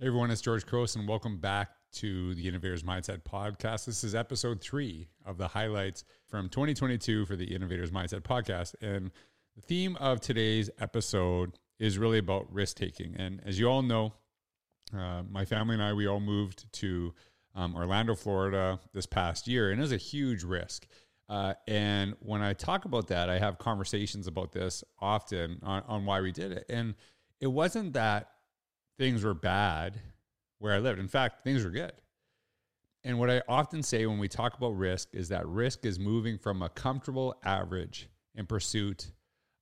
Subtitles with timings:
[0.00, 3.84] Hey everyone, it's George Couros, and welcome back to the Innovators Mindset Podcast.
[3.84, 8.76] This is episode three of the highlights from 2022 for the Innovators Mindset Podcast.
[8.80, 9.10] And
[9.56, 13.16] the theme of today's episode is really about risk taking.
[13.16, 14.12] And as you all know,
[14.96, 17.12] uh, my family and I, we all moved to
[17.56, 20.86] um, Orlando, Florida this past year, and it was a huge risk.
[21.28, 26.06] Uh, and when I talk about that, I have conversations about this often on, on
[26.06, 26.66] why we did it.
[26.68, 26.94] And
[27.40, 28.30] it wasn't that
[28.98, 30.00] things were bad
[30.58, 30.98] where I lived.
[30.98, 31.92] In fact, things were good.
[33.04, 36.36] And what I often say when we talk about risk is that risk is moving
[36.36, 39.12] from a comfortable average in pursuit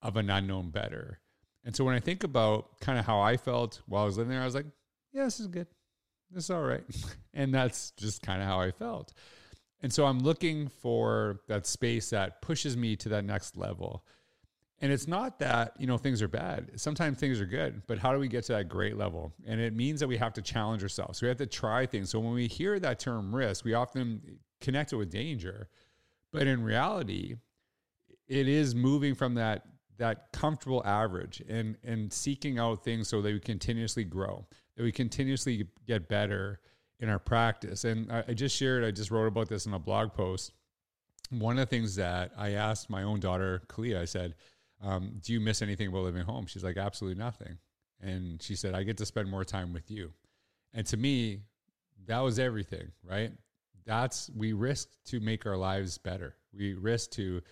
[0.02, 1.20] of an unknown better.
[1.64, 4.32] And so when I think about kind of how I felt while I was living
[4.32, 4.66] there, I was like,
[5.12, 5.66] yeah, this is good.
[6.30, 6.84] This is all right.
[7.34, 9.12] and that's just kind of how I felt.
[9.82, 14.04] And so I'm looking for that space that pushes me to that next level.
[14.80, 16.72] And it's not that, you know, things are bad.
[16.76, 19.32] Sometimes things are good, but how do we get to that great level?
[19.46, 21.22] And it means that we have to challenge ourselves.
[21.22, 22.10] We have to try things.
[22.10, 25.68] So when we hear that term risk, we often connect it with danger.
[26.30, 27.36] But in reality,
[28.28, 29.62] it is moving from that
[29.98, 34.92] that comfortable average and and seeking out things so that we continuously grow, that we
[34.92, 36.60] continuously get better
[37.00, 37.84] in our practice.
[37.84, 40.52] And I, I just shared, I just wrote about this in a blog post.
[41.30, 44.34] One of the things that I asked my own daughter, Kallea, I said,
[44.86, 46.46] um, do you miss anything about living home?
[46.46, 47.58] She's like, absolutely nothing.
[48.00, 50.12] And she said, I get to spend more time with you.
[50.72, 51.40] And to me,
[52.06, 53.32] that was everything, right?
[53.84, 56.36] That's, we risk to make our lives better.
[56.56, 57.42] We risk to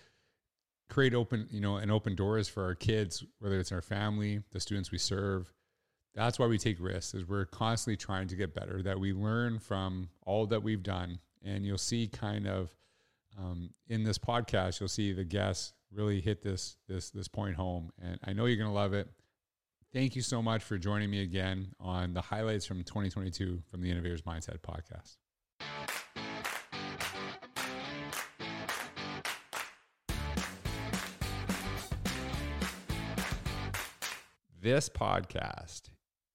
[0.89, 4.59] create open, you know, and open doors for our kids, whether it's our family, the
[4.59, 5.51] students we serve.
[6.13, 9.59] That's why we take risks is we're constantly trying to get better, that we learn
[9.59, 11.19] from all that we've done.
[11.43, 12.73] And you'll see kind of
[13.37, 17.91] um, in this podcast, you'll see the guests really hit this this this point home,
[18.01, 19.07] and I know you're going to love it.
[19.93, 23.89] Thank you so much for joining me again on the highlights from 2022 from the
[23.89, 25.15] Innovators Mindset podcast.
[34.61, 35.83] This podcast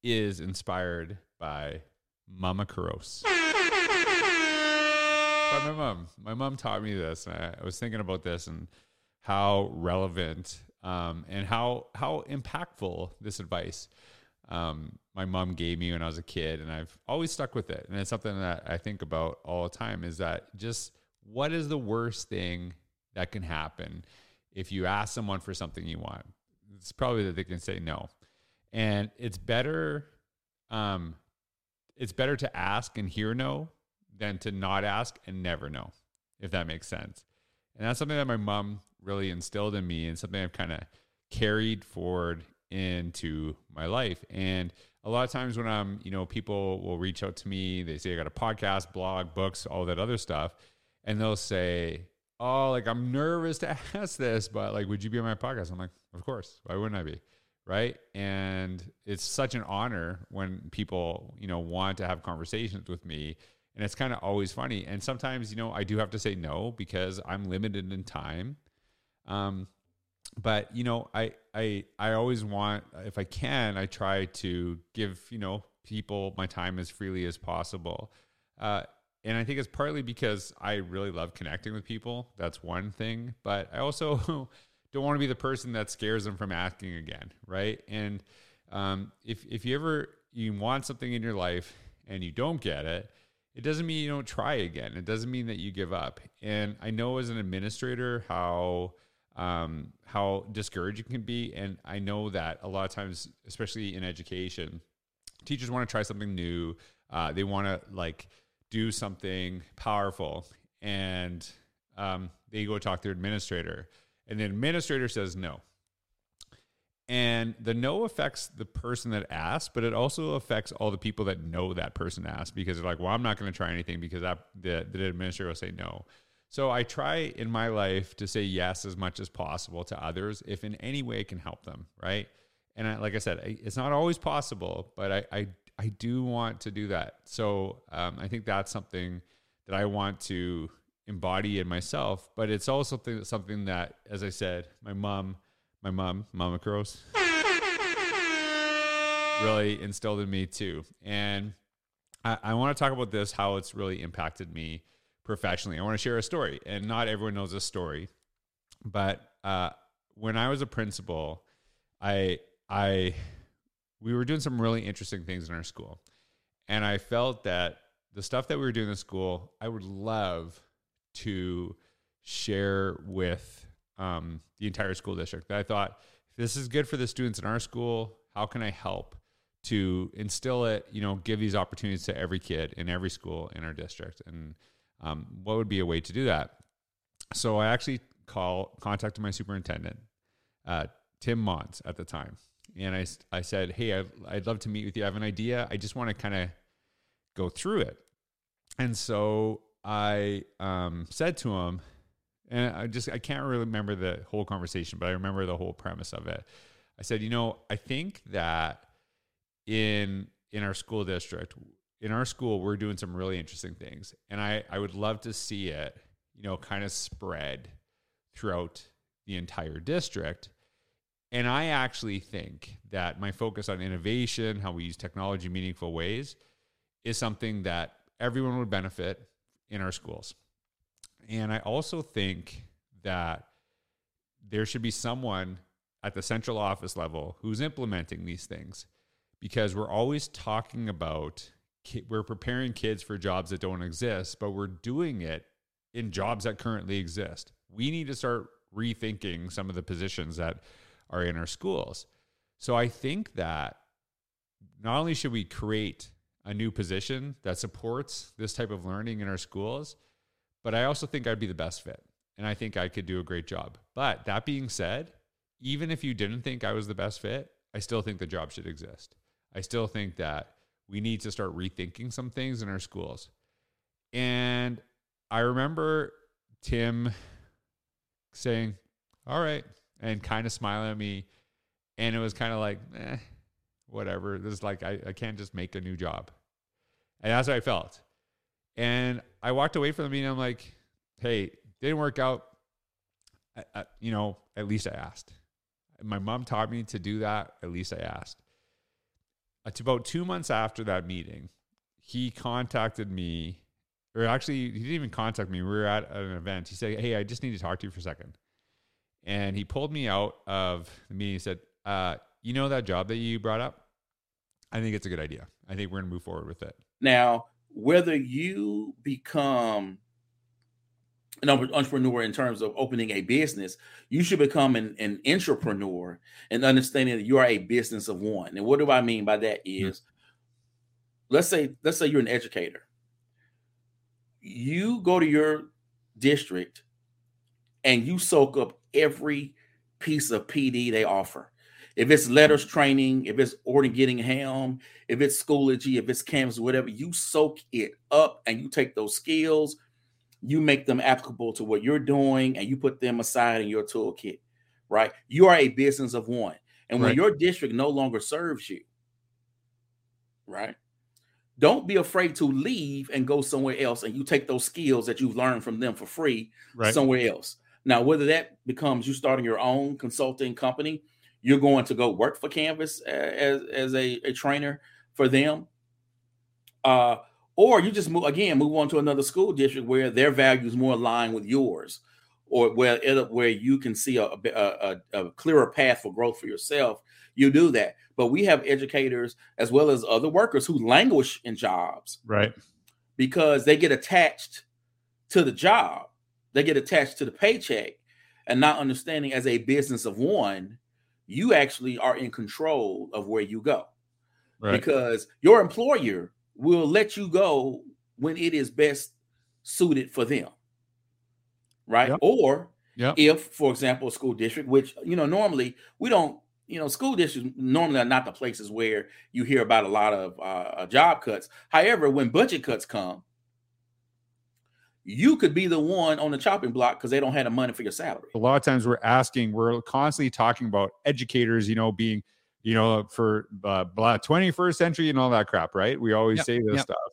[0.03, 1.83] is inspired by
[2.33, 3.23] Mama Couros.
[3.25, 3.31] by
[5.67, 6.07] my mom.
[6.23, 7.27] My mom taught me this.
[7.27, 8.69] And I, I was thinking about this and
[9.21, 13.89] how relevant um, and how how impactful this advice
[14.51, 17.71] um, my mom gave me when I was a kid, and I've always stuck with
[17.71, 17.87] it.
[17.89, 20.03] And it's something that I think about all the time.
[20.05, 20.93] Is that just
[21.23, 22.75] what is the worst thing
[23.15, 24.05] that can happen
[24.53, 26.25] if you ask someone for something you want?
[26.75, 28.09] It's probably that they can say no,
[28.73, 30.07] and it's better.
[30.71, 31.15] Um,
[31.97, 33.69] it's better to ask and hear no
[34.17, 35.93] than to not ask and never know,
[36.41, 37.25] if that makes sense.
[37.77, 40.81] And that's something that my mom really instilled in me and something I've kind of
[41.31, 44.25] carried forward into my life.
[44.31, 44.73] And
[45.05, 47.99] a lot of times when I'm, you know, people will reach out to me, they
[47.99, 50.53] say I got a podcast, blog, books, all that other stuff,
[51.05, 52.07] and they'll say,
[52.39, 55.73] "Oh, like I'm nervous to ask this, but like would you be on my podcast?"
[55.73, 56.61] I'm like, "Of course.
[56.65, 57.21] Why wouldn't I be?"
[57.67, 57.97] Right?
[58.15, 63.37] And it's such an honor when people, you know, want to have conversations with me
[63.75, 64.85] and it's kind of always funny.
[64.87, 68.57] And sometimes, you know, I do have to say no because I'm limited in time.
[69.31, 69.69] Um,
[70.41, 75.21] but you know, I I I always want, if I can, I try to give
[75.31, 78.13] you know people my time as freely as possible.
[78.61, 78.83] Uh,
[79.25, 82.29] and I think it's partly because I really love connecting with people.
[82.39, 83.35] That's one thing.
[83.43, 84.17] But I also
[84.93, 87.81] don't want to be the person that scares them from asking again, right?
[87.89, 88.23] And
[88.73, 91.73] um, if if you ever you want something in your life
[92.09, 93.11] and you don't get it,
[93.55, 94.93] it doesn't mean you don't try again.
[94.97, 96.21] It doesn't mean that you give up.
[96.41, 98.95] And I know as an administrator how
[99.37, 104.05] um, how discouraging can be, and I know that a lot of times, especially in
[104.05, 104.81] education,
[105.45, 106.77] teachers want to try something new.
[107.11, 108.29] Uh, they want to like
[108.71, 110.47] do something powerful,
[110.83, 111.49] and
[111.97, 113.89] um, they go talk to their administrator,
[114.29, 115.61] and the administrator says no.
[117.09, 121.25] And the no affects the person that asked, but it also affects all the people
[121.25, 123.99] that know that person asked because they're like, well, I'm not going to try anything
[123.99, 126.05] because that, the, the administrator will say no.
[126.51, 130.43] So I try in my life to say yes as much as possible to others
[130.47, 132.29] if in any way it can help them, right?
[132.77, 135.47] And I, like I said, I, it's not always possible, but I, I,
[135.79, 137.15] I do want to do that.
[137.25, 139.23] So um, I think that's something
[139.67, 140.69] that I want to
[141.07, 145.37] embody in myself, but it's also something, something that, as I said, my mom–
[145.83, 147.01] my mom, Mama Couros,
[149.43, 150.85] really instilled in me too.
[151.03, 151.55] And
[152.23, 154.83] I, I want to talk about this, how it's really impacted me
[155.25, 155.79] professionally.
[155.79, 158.09] I want to share a story, and not everyone knows this story,
[158.85, 159.71] but uh,
[160.15, 161.43] when I was a principal,
[162.01, 162.39] I
[162.69, 163.15] I
[164.01, 166.01] we were doing some really interesting things in our school,
[166.71, 167.79] And I felt that
[168.15, 170.63] the stuff that we were doing in school, I would love
[171.15, 171.75] to
[172.23, 173.67] share with
[173.99, 175.51] um, the entire school district.
[175.51, 175.99] I thought,
[176.37, 179.17] this is good for the students in our school, how can I help
[179.65, 183.65] to instill it, you know, give these opportunities to every kid in every school in
[183.65, 184.23] our district?
[184.25, 184.55] And
[185.01, 186.57] um, what would be a way to do that?
[187.35, 189.99] So I actually call contacted my superintendent,
[190.67, 190.87] uh,
[191.21, 192.37] Tim Monds at the time.
[192.79, 195.03] And I, I said, Hey, I'd, I'd love to meet with you.
[195.03, 195.67] I have an idea.
[195.71, 196.49] I just want to kind of
[197.37, 197.99] go through it.
[198.79, 201.81] And so I um, said to him,
[202.49, 205.73] and I just I can't really remember the whole conversation, but I remember the whole
[205.73, 206.45] premise of it.
[206.99, 208.81] I said, you know, I think that
[209.67, 211.55] in in our school district,
[212.01, 215.33] in our school, we're doing some really interesting things, and I I would love to
[215.33, 215.97] see it,
[216.35, 217.69] you know, kind of spread
[218.35, 218.83] throughout
[219.27, 220.49] the entire district.
[221.33, 225.93] And I actually think that my focus on innovation, how we use technology in meaningful
[225.93, 226.35] ways,
[227.05, 229.29] is something that everyone would benefit
[229.69, 230.35] in our schools.
[231.29, 232.65] And I also think
[233.03, 233.45] that
[234.49, 235.59] there should be someone
[236.03, 238.87] at the central office level who's implementing these things
[239.39, 241.51] because we're always talking about
[242.09, 245.47] we're preparing kids for jobs that don't exist, but we're doing it
[245.93, 247.53] in jobs that currently exist.
[247.71, 250.59] We need to start rethinking some of the positions that
[251.09, 252.07] are in our schools.
[252.59, 253.77] So I think that
[254.83, 256.11] not only should we create
[256.45, 259.97] a new position that supports this type of learning in our schools,
[260.63, 262.03] but I also think I'd be the best fit
[262.39, 263.79] and I think I could do a great job.
[263.95, 265.13] But that being said,
[265.61, 268.53] even if you didn't think I was the best fit, I still think the job
[268.53, 269.15] should exist.
[269.55, 270.55] I still think that
[270.91, 273.29] we need to start rethinking some things in our schools.
[274.13, 274.83] And
[275.31, 276.13] I remember
[276.63, 277.13] Tim
[278.33, 278.77] saying,
[279.27, 279.65] All right,
[280.01, 281.27] and kind of smiling at me.
[281.99, 283.17] And it was kind of like, eh,
[283.87, 284.39] whatever.
[284.39, 286.31] This is like, I, I can't just make a new job.
[287.23, 288.01] And that's how I felt.
[288.77, 290.29] And I walked away from the meeting.
[290.29, 290.75] I'm like,
[291.19, 291.51] hey,
[291.83, 292.45] didn't work out.
[293.57, 295.33] I, I, you know, at least I asked.
[296.03, 297.53] My mom taught me to do that.
[297.63, 298.43] At least I asked.
[299.71, 301.49] It's about two months after that meeting,
[302.01, 303.61] he contacted me,
[304.17, 305.63] or actually, he didn't even contact me.
[305.63, 306.67] We were at an event.
[306.67, 308.37] He said, Hey, I just need to talk to you for a second.
[309.23, 311.35] And he pulled me out of the meeting.
[311.35, 313.87] He said, uh, You know that job that you brought up?
[314.73, 315.47] I think it's a good idea.
[315.69, 316.75] I think we're going to move forward with it.
[317.01, 319.99] Now, whether you become
[321.43, 323.77] an entrepreneur in terms of opening a business,
[324.09, 326.19] you should become an, an entrepreneur
[326.51, 328.57] and understanding that you are a business of one.
[328.57, 329.71] And what do I mean by that hmm.
[329.71, 329.99] mm-hmm.
[331.29, 332.83] let's say let's say you're an educator.
[334.43, 335.65] You go to your
[336.19, 336.83] district
[337.85, 339.55] and you soak up every
[339.99, 341.53] piece of PD they offer.
[341.97, 344.79] If it's LETRS training, if it's Orton Gillingham,
[345.09, 349.15] if it's Schoology, if it's Canvas, whatever, you soak it up and you take those
[349.15, 349.77] skills,
[350.43, 353.85] you make them applicable to what you're doing, and you put them aside in your
[353.85, 354.41] toolkit,
[354.89, 355.13] right?
[355.29, 356.57] You are a business of one.
[356.89, 357.17] And when right.
[357.17, 358.81] your district no longer serves you,
[360.47, 360.75] right?
[361.59, 365.21] Don't be afraid to leave and go somewhere else, and you take those skills that
[365.21, 366.93] you've learned from them for free right.
[366.93, 367.57] somewhere else.
[367.85, 371.03] Now, whether that becomes you starting your own consulting company
[371.43, 374.81] you're going to go work for Canvas as, as a, a trainer
[375.15, 375.67] for them.
[376.85, 377.17] Uh,
[377.57, 380.95] or you just move again, move on to another school district where their values more
[380.95, 382.01] align with yours,
[382.49, 386.47] or where it, where you can see a, a, a, clearer path for growth for
[386.47, 387.01] yourself.
[387.35, 391.57] You do that, but we have educators as well as other workers who languish in
[391.57, 392.53] jobs, right?
[393.17, 394.65] Because they get attached
[395.31, 396.09] to the job,
[396.53, 397.93] they get attached to the paycheck,
[398.47, 400.79] and not understanding as a business of one
[401.31, 403.87] you actually are in control of where you go
[404.59, 404.73] right.
[404.73, 407.83] because your employer will let you go
[408.19, 409.13] when it is best
[409.63, 410.49] suited for them
[411.87, 412.19] right yep.
[412.21, 413.15] or yep.
[413.17, 417.15] if for example a school district which you know normally we don't you know school
[417.15, 421.21] districts normally are not the places where you hear about a lot of uh, job
[421.21, 423.23] cuts however when budget cuts come
[425.05, 427.73] you could be the one on the chopping block because they don't have the money
[427.73, 428.29] for your salary.
[428.35, 432.23] A lot of times we're asking, we're constantly talking about educators, you know, being,
[432.63, 436.01] you know, for uh, 21st century and all that crap, right?
[436.01, 436.83] We always yep, say this yep.
[436.83, 437.13] stuff.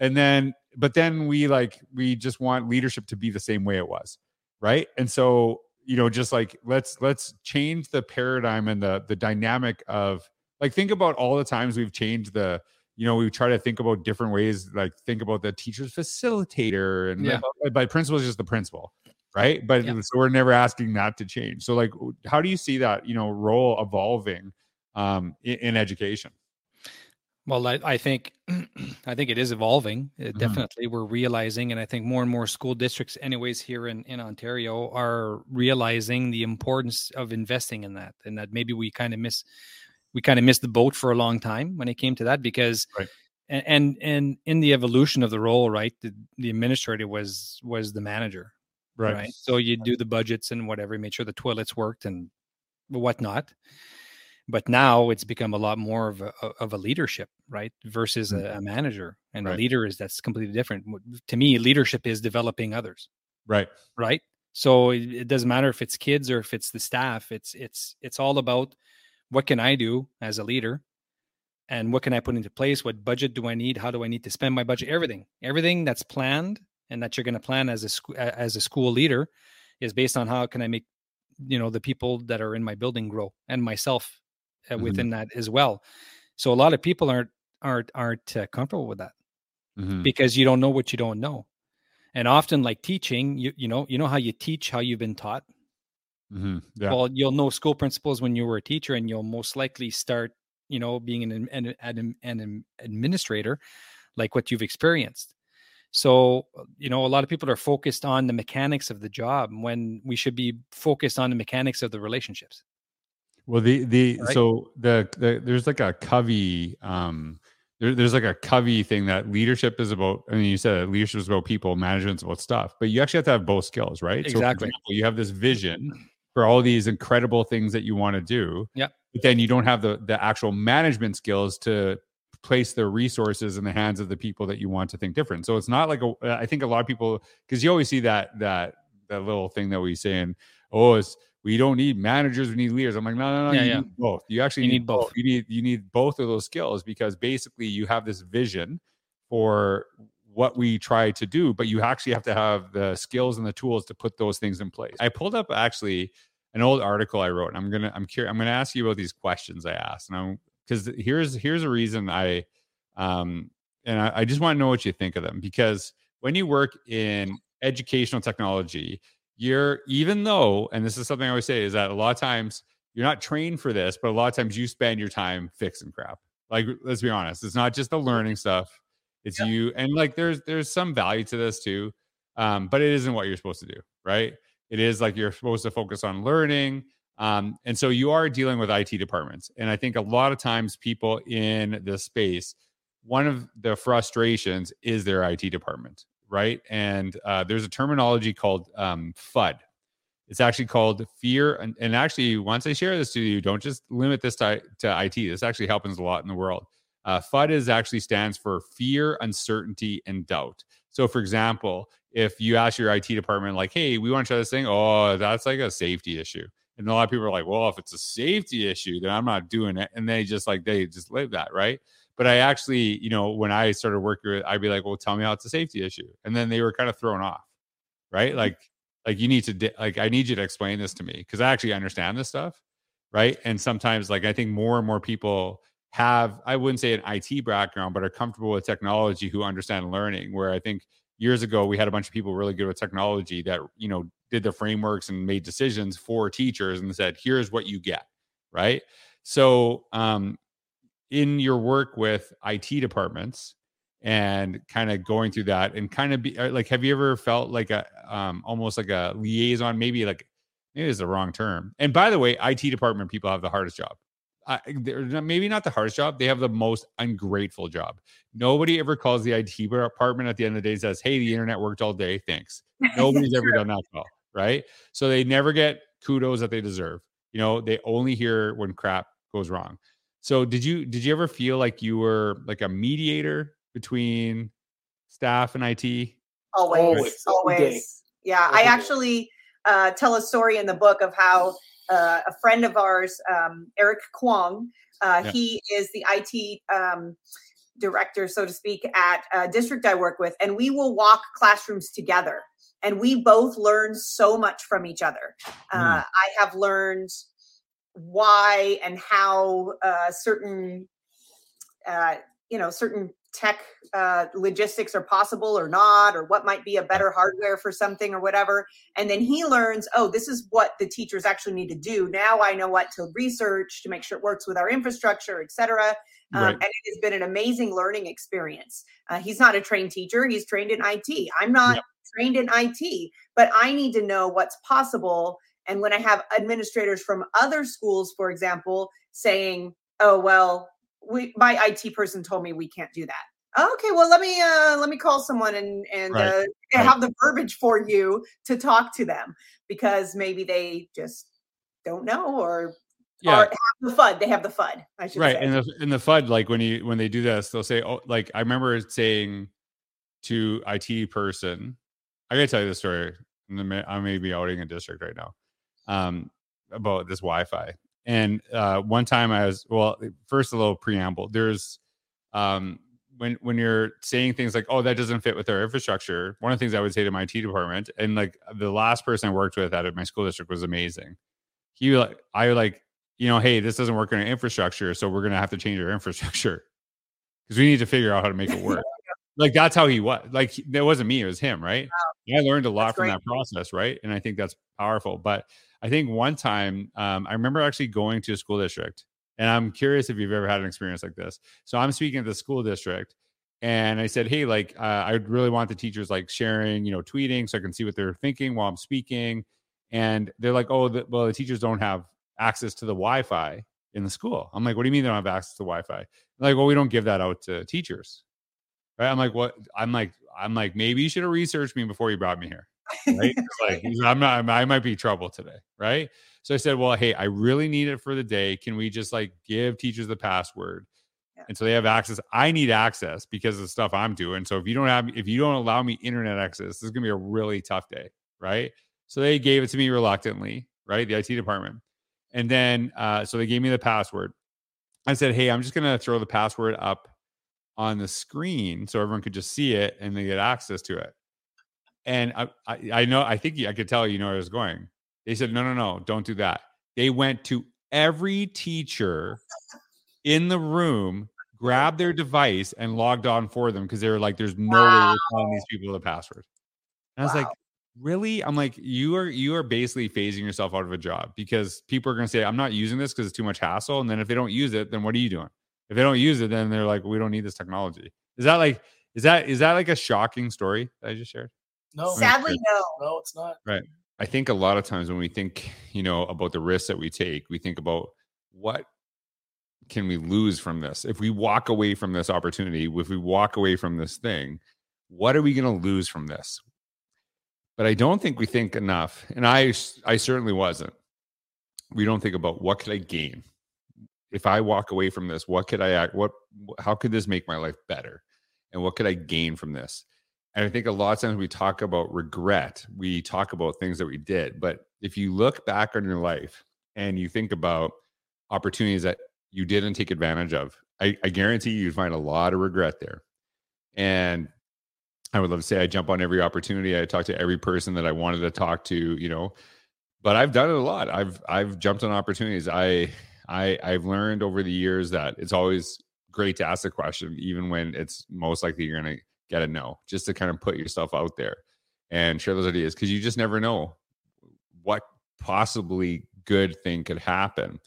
[0.00, 3.78] And then, but then we like, we just want leadership to be the same way
[3.78, 4.18] it was,
[4.60, 4.86] right?
[4.96, 9.82] And so, you know, just like let's let's change the paradigm and the the dynamic
[9.88, 10.28] of
[10.60, 12.60] like think about all the times we've changed the
[12.98, 17.12] you know, we try to think about different ways, like think about the teacher's facilitator
[17.12, 17.38] and yeah.
[17.62, 18.92] by, by principal is just the principal,
[19.36, 19.64] right?
[19.64, 19.94] But yeah.
[20.00, 21.62] so we're never asking that to change.
[21.62, 21.92] So like,
[22.26, 24.52] how do you see that, you know, role evolving
[24.98, 26.32] um, in, in education?
[27.46, 28.32] Well, I, I think
[29.06, 30.10] I think it is evolving.
[30.18, 30.38] It mm-hmm.
[30.38, 34.20] Definitely, we're realizing, and I think more and more school districts, anyways, here in in
[34.20, 39.20] Ontario, are realizing the importance of investing in that, and that maybe we kind of
[39.20, 39.44] miss
[40.12, 42.42] we kind of missed the boat for a long time when it came to that
[42.42, 42.86] because.
[42.98, 43.08] Right.
[43.50, 47.94] And, and and in the evolution of the role, right, the, the administrator was was
[47.94, 48.52] the manager,
[48.98, 49.14] right?
[49.14, 49.32] right?
[49.32, 52.28] So you do the budgets and whatever, make sure the toilets worked and
[52.90, 53.50] whatnot
[54.48, 58.44] but now it's become a lot more of a, of a leadership right versus mm-hmm.
[58.44, 59.54] a, a, manager and right.
[59.54, 60.84] a leader is that's completely different.
[61.28, 63.08] To me leadership is developing others
[63.46, 63.68] right.
[63.96, 64.22] right?
[64.52, 67.94] So it, it doesn't matter if it's kids or if it's the staff it's it's
[68.00, 68.74] it's all about
[69.30, 70.80] what can i do as a leader
[71.68, 72.84] and what can i put into place?
[72.84, 73.76] What budget do i need?
[73.76, 74.88] How do i need to spend my budget?
[74.88, 75.26] Everything.
[75.42, 78.90] Everything that's planned and that you're going to plan as a school as a school
[78.90, 79.28] leader
[79.80, 80.84] is based on how can i make
[81.46, 84.20] you know the people that are in my building grow and myself
[84.70, 84.84] uh, mm-hmm.
[84.84, 85.82] within that as well.
[86.36, 87.30] So a lot of people aren't
[87.62, 89.12] aren't aren't uh, comfortable with that
[89.78, 90.02] mm-hmm.
[90.02, 91.46] because you don't know what you don't know.
[92.14, 95.14] And often, like teaching, you you know you know how you teach how you've been
[95.14, 95.44] taught.
[96.32, 96.58] Mm-hmm.
[96.76, 96.90] Yeah.
[96.90, 100.32] Well, you'll know school principals when you were a teacher, and you'll most likely start
[100.68, 103.58] you know being an an, an, an administrator
[104.16, 105.34] like what you've experienced.
[105.90, 109.08] So, uh, you know, a lot of people are focused on the mechanics of the
[109.08, 112.62] job when we should be focused on the mechanics of the relationships.
[113.48, 114.34] Well, the the right?
[114.34, 117.40] so the, the there's like a Covey um
[117.80, 120.24] there, there's like a Covey thing that leadership is about.
[120.30, 123.24] I mean, you said leadership is about people, management's about stuff, but you actually have
[123.26, 124.18] to have both skills, right?
[124.18, 124.40] Exactly.
[124.40, 128.20] So, example, you have this vision for all these incredible things that you want to
[128.20, 128.68] do.
[128.74, 128.88] Yeah.
[129.14, 131.98] But then you don't have the the actual management skills to
[132.42, 135.46] place the resources in the hands of the people that you want to think different.
[135.46, 136.12] So it's not like a.
[136.22, 138.74] I think a lot of people because you always see that that
[139.08, 140.36] that little thing that we say in
[140.70, 142.96] oh it's we don't need managers, we need leaders.
[142.96, 143.80] I'm like, no, no, no, yeah, you yeah.
[143.80, 144.24] need both.
[144.28, 145.04] You actually you need, need both.
[145.06, 145.12] both.
[145.16, 148.80] You need you need both of those skills because basically you have this vision
[149.28, 149.86] for
[150.32, 153.52] what we try to do, but you actually have to have the skills and the
[153.52, 154.96] tools to put those things in place.
[155.00, 156.12] I pulled up actually
[156.54, 157.48] an old article I wrote.
[157.48, 158.30] And I'm gonna I'm curious.
[158.30, 160.10] I'm gonna ask you about these questions I asked.
[160.10, 162.44] And I'm because here's here's a reason I
[162.96, 163.50] um
[163.84, 166.46] and I, I just want to know what you think of them because when you
[166.46, 169.00] work in educational technology,
[169.38, 172.20] you're even though, and this is something I always say, is that a lot of
[172.20, 175.48] times you're not trained for this, but a lot of times you spend your time
[175.54, 176.18] fixing crap.
[176.50, 178.80] Like, let's be honest, it's not just the learning stuff.
[179.24, 181.92] It's you, and like there's there's some value to this too,
[182.36, 184.34] um, but it isn't what you're supposed to do, right?
[184.70, 186.84] It is like you're supposed to focus on learning,
[187.18, 189.50] um, and so you are dealing with IT departments.
[189.56, 192.54] And I think a lot of times people in this space,
[193.04, 196.60] one of the frustrations is their IT department right?
[196.70, 199.58] And uh, there's a terminology called um, FUD.
[200.28, 201.56] It's actually called fear.
[201.56, 205.04] And, and, actually, once I share this to you, don't just limit this to, to
[205.04, 205.14] IT.
[205.14, 206.66] This actually happens a lot in the world.
[207.04, 210.62] Uh, FUD is actually stands for fear, uncertainty, and doubt.
[210.90, 214.38] So, for example, if you ask your IT department, like, hey, we want to try
[214.38, 216.46] this thing, oh, that's like a safety issue.
[216.76, 219.24] And a lot of people are like, well, if it's a safety issue, then I'm
[219.24, 219.90] not doing it.
[219.94, 221.80] And they just like, they just live that, right?
[222.18, 225.16] But I actually, you know, when I started working with, I'd be like, well, tell
[225.16, 226.08] me how it's a safety issue.
[226.24, 227.44] And then they were kind of thrown off,
[228.12, 228.30] right?
[228.30, 228.38] Mm-hmm.
[228.38, 228.58] Like,
[229.06, 231.50] like you need to, like, I need you to explain this to me because I
[231.52, 232.60] actually understand this stuff,
[233.12, 233.38] right?
[233.44, 235.60] And sometimes, like, I think more and more people
[235.90, 240.32] have, I wouldn't say an IT background, but are comfortable with technology who understand learning.
[240.34, 240.82] Where I think
[241.18, 244.04] years ago we had a bunch of people really good with technology that, you know,
[244.30, 248.06] did the frameworks and made decisions for teachers and said, here's what you get,
[248.52, 248.82] right?
[249.22, 250.36] So, um,
[251.10, 253.54] in your work with IT departments
[254.02, 257.16] and kind of going through that and kind of be uh, like have you ever
[257.16, 260.24] felt like a um almost like a liaison maybe like
[260.74, 261.74] maybe is the wrong term.
[261.78, 263.96] And by the way IT department people have the hardest job.
[264.46, 268.00] Uh, they're maybe not the hardest job they have the most ungrateful job.
[268.32, 271.32] Nobody ever calls the IT department at the end of the day says hey the
[271.32, 272.62] internet worked all day thanks.
[272.96, 274.62] Nobody's ever done that call right?
[274.92, 277.00] So they never get kudos that they deserve.
[277.32, 279.78] You know they only hear when crap goes wrong
[280.20, 284.50] so did you did you ever feel like you were like a mediator between
[285.08, 286.10] staff and IT?
[286.54, 288.02] Always, always.
[288.24, 289.30] Yeah, I actually
[289.64, 291.54] uh, tell a story in the book of how
[291.88, 294.70] uh, a friend of ours, um, Eric Kwong,
[295.00, 295.30] uh, yeah.
[295.30, 297.16] he is the IT um,
[297.78, 301.90] director, so to speak, at a district I work with, and we will walk classrooms
[301.90, 302.42] together.
[302.82, 305.34] And we both learn so much from each other.
[305.74, 306.04] Mm.
[306.04, 306.04] I
[306.38, 307.10] have learned
[307.98, 310.88] why and how uh, certain
[311.86, 312.16] uh,
[312.50, 313.60] you know certain tech
[313.94, 318.14] uh, logistics are possible or not, or what might be a better hardware for something
[318.14, 318.66] or whatever.
[318.96, 322.08] And then he learns, oh, this is what the teachers actually need to do.
[322.08, 325.94] Now I know what to research to make sure it works with our infrastructure, etc.
[326.34, 326.54] Um, right.
[326.54, 328.84] And it has been an amazing learning experience.
[329.08, 331.28] Uh, he's not a trained teacher, he's trained in IT.
[331.40, 331.84] I'm not yep.
[332.14, 335.38] trained in IT, but I need to know what's possible.
[335.68, 340.68] And when I have administrators from other schools, for example, saying, oh, well,
[341.08, 343.22] we, my IT person told me we can't do that.
[343.58, 346.26] Okay, well let me uh let me call someone and and right.
[346.26, 346.44] uh,
[346.74, 346.86] right.
[346.86, 349.34] have the verbiage for you to talk to them
[349.68, 351.26] because maybe they just
[351.84, 352.74] don't know or
[353.22, 353.38] yeah.
[353.38, 353.48] have
[353.80, 354.20] the FUD.
[354.20, 354.84] They have the FUD.
[354.98, 355.36] I should right.
[355.36, 355.44] Say.
[355.44, 358.00] And the in the FUD, like when you when they do this, they'll say, "Oh,
[358.06, 359.48] like I remember saying
[360.24, 361.76] to IT person,
[362.30, 363.14] I gotta tell you this story.
[363.50, 365.32] I may be outing a district right now
[365.88, 366.30] um,
[366.70, 367.74] about this Wi-Fi.
[368.06, 371.28] And uh, one time I was well, first a little preamble.
[371.28, 371.78] There's
[372.32, 372.78] um,
[373.18, 376.58] when when you're saying things like, "Oh, that doesn't fit with our infrastructure." One of
[376.58, 379.32] the things I would say to my IT department, and like the last person I
[379.32, 381.16] worked with out of my school district was amazing.
[381.74, 382.82] He like I like
[383.18, 385.78] you know, hey, this doesn't work in our infrastructure, so we're gonna have to change
[385.80, 386.64] our infrastructure
[387.46, 388.84] because we need to figure out how to make it work.
[389.36, 390.26] like that's how he was.
[390.32, 391.88] Like that wasn't me; it was him, right?
[392.28, 392.38] Wow.
[392.38, 393.12] I learned a lot that's from great.
[393.12, 393.98] that process, right?
[394.02, 395.18] And I think that's powerful.
[395.18, 395.44] But
[395.82, 399.04] I think one time um, I remember actually going to a school district,
[399.38, 401.38] and I'm curious if you've ever had an experience like this.
[401.64, 403.14] So I'm speaking at the school district,
[403.62, 407.02] and I said, "Hey, like uh, I really want the teachers like sharing, you know,
[407.02, 409.44] tweeting, so I can see what they're thinking while I'm speaking."
[409.92, 412.04] And they're like, "Oh, the, well, the teachers don't have
[412.38, 415.16] access to the Wi-Fi in the school." I'm like, "What do you mean they don't
[415.16, 416.04] have access to Wi-Fi?"
[416.40, 418.24] like, "Well, we don't give that out to teachers."
[418.98, 419.10] Right?
[419.10, 422.16] I'm like, "What?" I'm like, "I'm like, maybe you should have researched me before you
[422.18, 422.68] brought me here."
[423.06, 423.34] Right?
[423.68, 426.08] like I'm not, I might be trouble today, right?
[426.42, 428.56] So I said, well, hey, I really need it for the day.
[428.56, 430.86] Can we just like give teachers the password?
[431.36, 431.44] Yeah.
[431.48, 432.18] And so they have access.
[432.32, 434.44] I need access because of the stuff I'm doing.
[434.44, 437.04] So if you don't have, if you don't allow me internet access, this is gonna
[437.04, 438.08] be a really tough day,
[438.40, 438.72] right?
[439.08, 441.06] So they gave it to me reluctantly, right?
[441.06, 441.76] The IT department.
[442.32, 444.32] And then uh, so they gave me the password.
[445.06, 447.08] I said, hey, I'm just gonna throw the password up
[447.76, 451.14] on the screen so everyone could just see it and they get access to it.
[452.08, 454.48] And I, I, I know, I think I could tell you know where I was
[454.48, 454.88] going.
[455.26, 456.62] They said, no, no, no, don't do that.
[456.96, 459.38] They went to every teacher
[460.24, 464.38] in the room, grabbed their device, and logged on for them because they were like,
[464.38, 465.10] there's no wow.
[465.10, 466.44] way we're telling these people the password.
[467.18, 467.24] And.
[467.24, 467.46] I was like,
[468.00, 468.42] really?
[468.42, 472.10] I'm like, you are you are basically phasing yourself out of a job because people
[472.10, 474.00] are going to say, I'm not using this because it's too much hassle.
[474.00, 475.50] And then if they don't use it, then what are you doing?
[475.90, 478.10] If they don't use it, then they're like, we don't need this technology.
[478.38, 478.80] Is that like,
[479.14, 481.50] is that is that like a shocking story that I just shared?
[481.94, 482.82] No, sadly, no.
[483.00, 483.56] No, it's not.
[483.66, 483.82] Right.
[484.18, 486.98] I think a lot of times when we think, you know, about the risks that
[486.98, 488.08] we take, we think about
[488.52, 488.84] what
[489.88, 491.04] can we lose from this?
[491.04, 494.60] If we walk away from this opportunity, if we walk away from this thing,
[495.08, 496.60] what are we going to lose from this?
[497.76, 499.72] But I don't think we think enough, and I
[500.04, 500.92] I certainly wasn't.
[501.92, 503.44] We don't think about what could I gain
[504.32, 505.46] if I walk away from this.
[505.46, 506.14] What could I act?
[506.14, 506.32] What
[506.80, 508.22] how could this make my life better?
[508.72, 510.04] And what could I gain from this?
[510.58, 513.96] And I think a lot of times we talk about regret, we talk about things
[513.98, 514.58] that we did.
[514.58, 516.64] But if you look back on your life
[516.96, 517.92] and you think about
[518.50, 519.18] opportunities that
[519.52, 523.22] you didn't take advantage of, I, I guarantee you'd find a lot of regret there.
[523.94, 524.48] And
[525.32, 527.00] I would love to say I jump on every opportunity.
[527.00, 529.54] I talk to every person that I wanted to talk to, you know,
[530.22, 531.08] but I've done it a lot.
[531.08, 532.66] I've I've jumped on opportunities.
[532.66, 533.12] I
[533.48, 535.98] I I've learned over the years that it's always
[536.32, 539.98] great to ask the question, even when it's most likely you're gonna get a no,
[540.08, 541.56] just to kind of put yourself out there
[542.10, 543.96] and share those ideas because you just never know
[544.82, 545.02] what
[545.40, 547.78] possibly good thing could happen.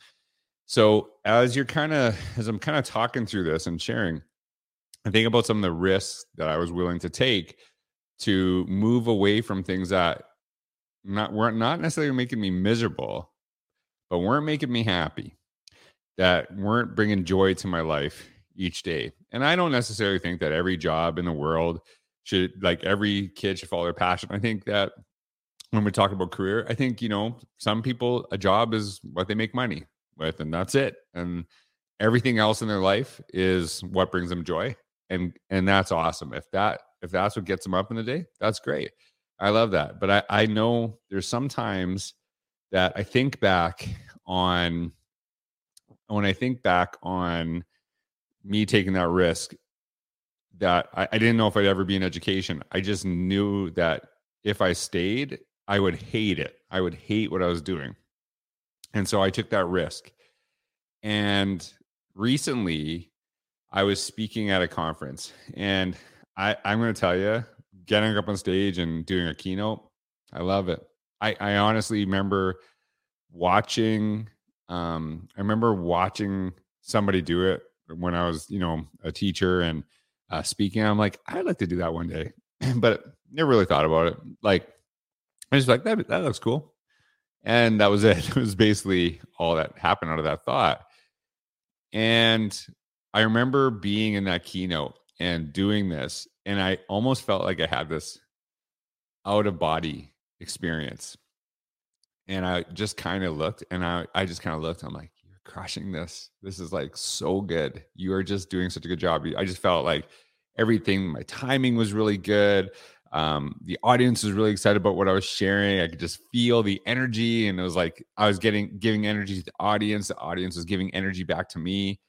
[0.65, 4.21] So as you're kind of as I'm kind of talking through this and sharing,
[5.05, 7.57] I think about some of the risks that I was willing to take
[8.19, 10.23] to move away from things that
[11.03, 13.31] not weren't not necessarily making me miserable,
[14.09, 15.35] but weren't making me happy,
[16.17, 19.11] that weren't bringing joy to my life each day.
[19.31, 21.79] And I don't necessarily think that every job in the world
[22.23, 24.29] should like every kid should follow their passion.
[24.31, 24.91] I think that
[25.71, 29.27] when we talk about career, I think, you know, some people a job is what
[29.27, 29.85] they make money
[30.17, 30.95] with and that's it.
[31.13, 31.45] And
[31.99, 34.75] everything else in their life is what brings them joy.
[35.09, 36.33] And and that's awesome.
[36.33, 38.91] If that if that's what gets them up in the day, that's great.
[39.39, 39.99] I love that.
[39.99, 42.13] But I, I know there's sometimes
[42.71, 43.87] that I think back
[44.25, 44.91] on
[46.07, 47.63] when I think back on
[48.43, 49.53] me taking that risk
[50.57, 52.63] that I, I didn't know if I'd ever be in education.
[52.71, 54.03] I just knew that
[54.43, 56.57] if I stayed, I would hate it.
[56.69, 57.95] I would hate what I was doing.
[58.93, 60.11] And so I took that risk.
[61.03, 61.67] And
[62.13, 63.11] recently,
[63.71, 65.95] I was speaking at a conference, and
[66.37, 67.43] I, I'm going to tell you,
[67.85, 69.83] getting up on stage and doing a keynote,
[70.33, 70.85] I love it.
[71.21, 72.59] I, I honestly remember
[73.31, 74.27] watching.
[74.69, 77.63] Um, I remember watching somebody do it
[77.95, 79.83] when I was, you know, a teacher and
[80.29, 80.83] uh, speaking.
[80.83, 82.31] I'm like, I'd like to do that one day,
[82.75, 84.17] but never really thought about it.
[84.41, 84.67] Like,
[85.51, 86.73] I was like, that that looks cool,
[87.43, 88.29] and that was it.
[88.29, 90.81] It was basically all that happened out of that thought.
[91.93, 92.57] And
[93.13, 97.65] I remember being in that keynote and doing this, and I almost felt like I
[97.65, 98.17] had this
[99.25, 101.17] out of body experience.
[102.27, 104.83] And I just kind of looked and I, I just kind of looked.
[104.83, 105.11] I'm like,
[105.51, 106.29] you're crushing this.
[106.41, 107.83] This is like so good.
[107.95, 109.25] You are just doing such a good job.
[109.37, 110.05] I just felt like
[110.57, 112.71] everything, my timing was really good.
[113.11, 115.81] Um, the audience was really excited about what I was sharing.
[115.81, 119.37] I could just feel the energy, and it was like I was getting giving energy
[119.37, 120.07] to the audience.
[120.07, 121.99] The audience was giving energy back to me.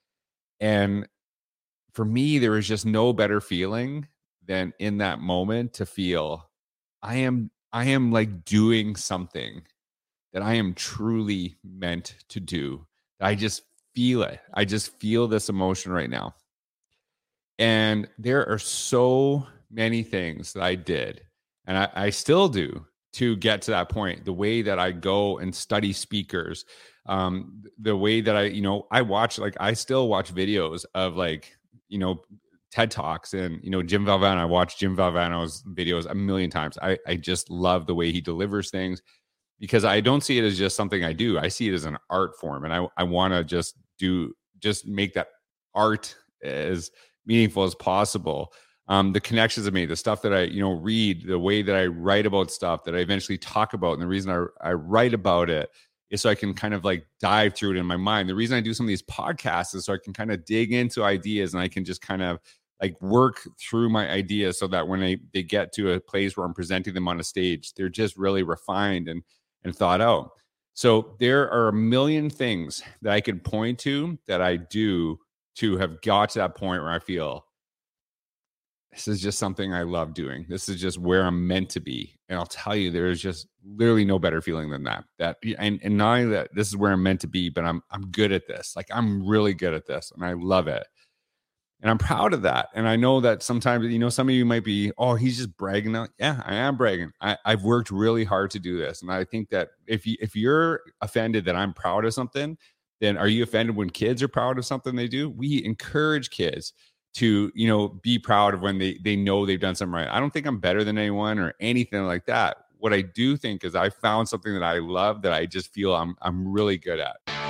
[0.60, 1.08] And
[1.92, 4.06] for me, there was just no better feeling
[4.46, 6.48] than in that moment to feel
[7.02, 9.62] I am I am like doing something
[10.32, 12.86] that I am truly meant to do.
[13.22, 13.62] I just
[13.94, 14.40] feel it.
[14.54, 16.34] I just feel this emotion right now.
[17.58, 21.22] And there are so many things that I did,
[21.66, 24.24] and I, I still do to get to that point.
[24.24, 26.64] The way that I go and study speakers,
[27.06, 31.16] um, the way that I, you know, I watch, like, I still watch videos of
[31.16, 31.56] like,
[31.88, 32.22] you know,
[32.72, 34.38] TED Talks and you know Jim Valvano.
[34.38, 36.78] I watch Jim Valvano's videos a million times.
[36.80, 39.02] I I just love the way he delivers things
[39.62, 41.38] because I don't see it as just something I do.
[41.38, 44.88] I see it as an art form, and I I want to just do just
[44.88, 45.28] make that
[45.72, 46.90] art as
[47.24, 48.52] meaningful as possible.
[48.88, 51.76] Um, the connections I made, the stuff that I you know read, the way that
[51.76, 55.14] I write about stuff that I eventually talk about, and the reason I I write
[55.14, 55.70] about it
[56.10, 58.28] is so I can kind of like dive through it in my mind.
[58.28, 60.72] The reason I do some of these podcasts is so I can kind of dig
[60.72, 62.38] into ideas and I can just kind of
[62.82, 66.44] like work through my ideas so that when they, they get to a place where
[66.44, 69.22] I'm presenting them on a stage, they're just really refined and
[69.64, 70.30] and thought out.
[70.74, 75.18] So there are a million things that I could point to that I do
[75.56, 77.44] to have got to that point where I feel
[78.90, 80.44] this is just something I love doing.
[80.48, 82.18] This is just where I'm meant to be.
[82.28, 85.04] And I'll tell you, there is just literally no better feeling than that.
[85.18, 87.82] That and, and not only that this is where I'm meant to be, but I'm
[87.90, 88.74] I'm good at this.
[88.76, 90.86] Like I'm really good at this and I love it
[91.82, 92.68] and I'm proud of that.
[92.74, 95.56] And I know that sometimes, you know, some of you might be, oh, he's just
[95.56, 95.96] bragging.
[95.96, 96.10] Out.
[96.18, 97.10] Yeah, I am bragging.
[97.20, 100.36] I, have worked really hard to do this, and I think that if you if
[100.36, 102.56] you're offended that I'm proud of something,
[103.00, 105.28] then are you offended when kids are proud of something they do?
[105.28, 106.72] We encourage kids
[107.14, 110.08] to, you know, be proud of when they they know they've done something right.
[110.08, 112.58] I don't think I'm better than anyone or anything like that.
[112.78, 115.94] What I do think is I found something that I love that I just feel
[115.94, 117.41] I'm I'm really good at.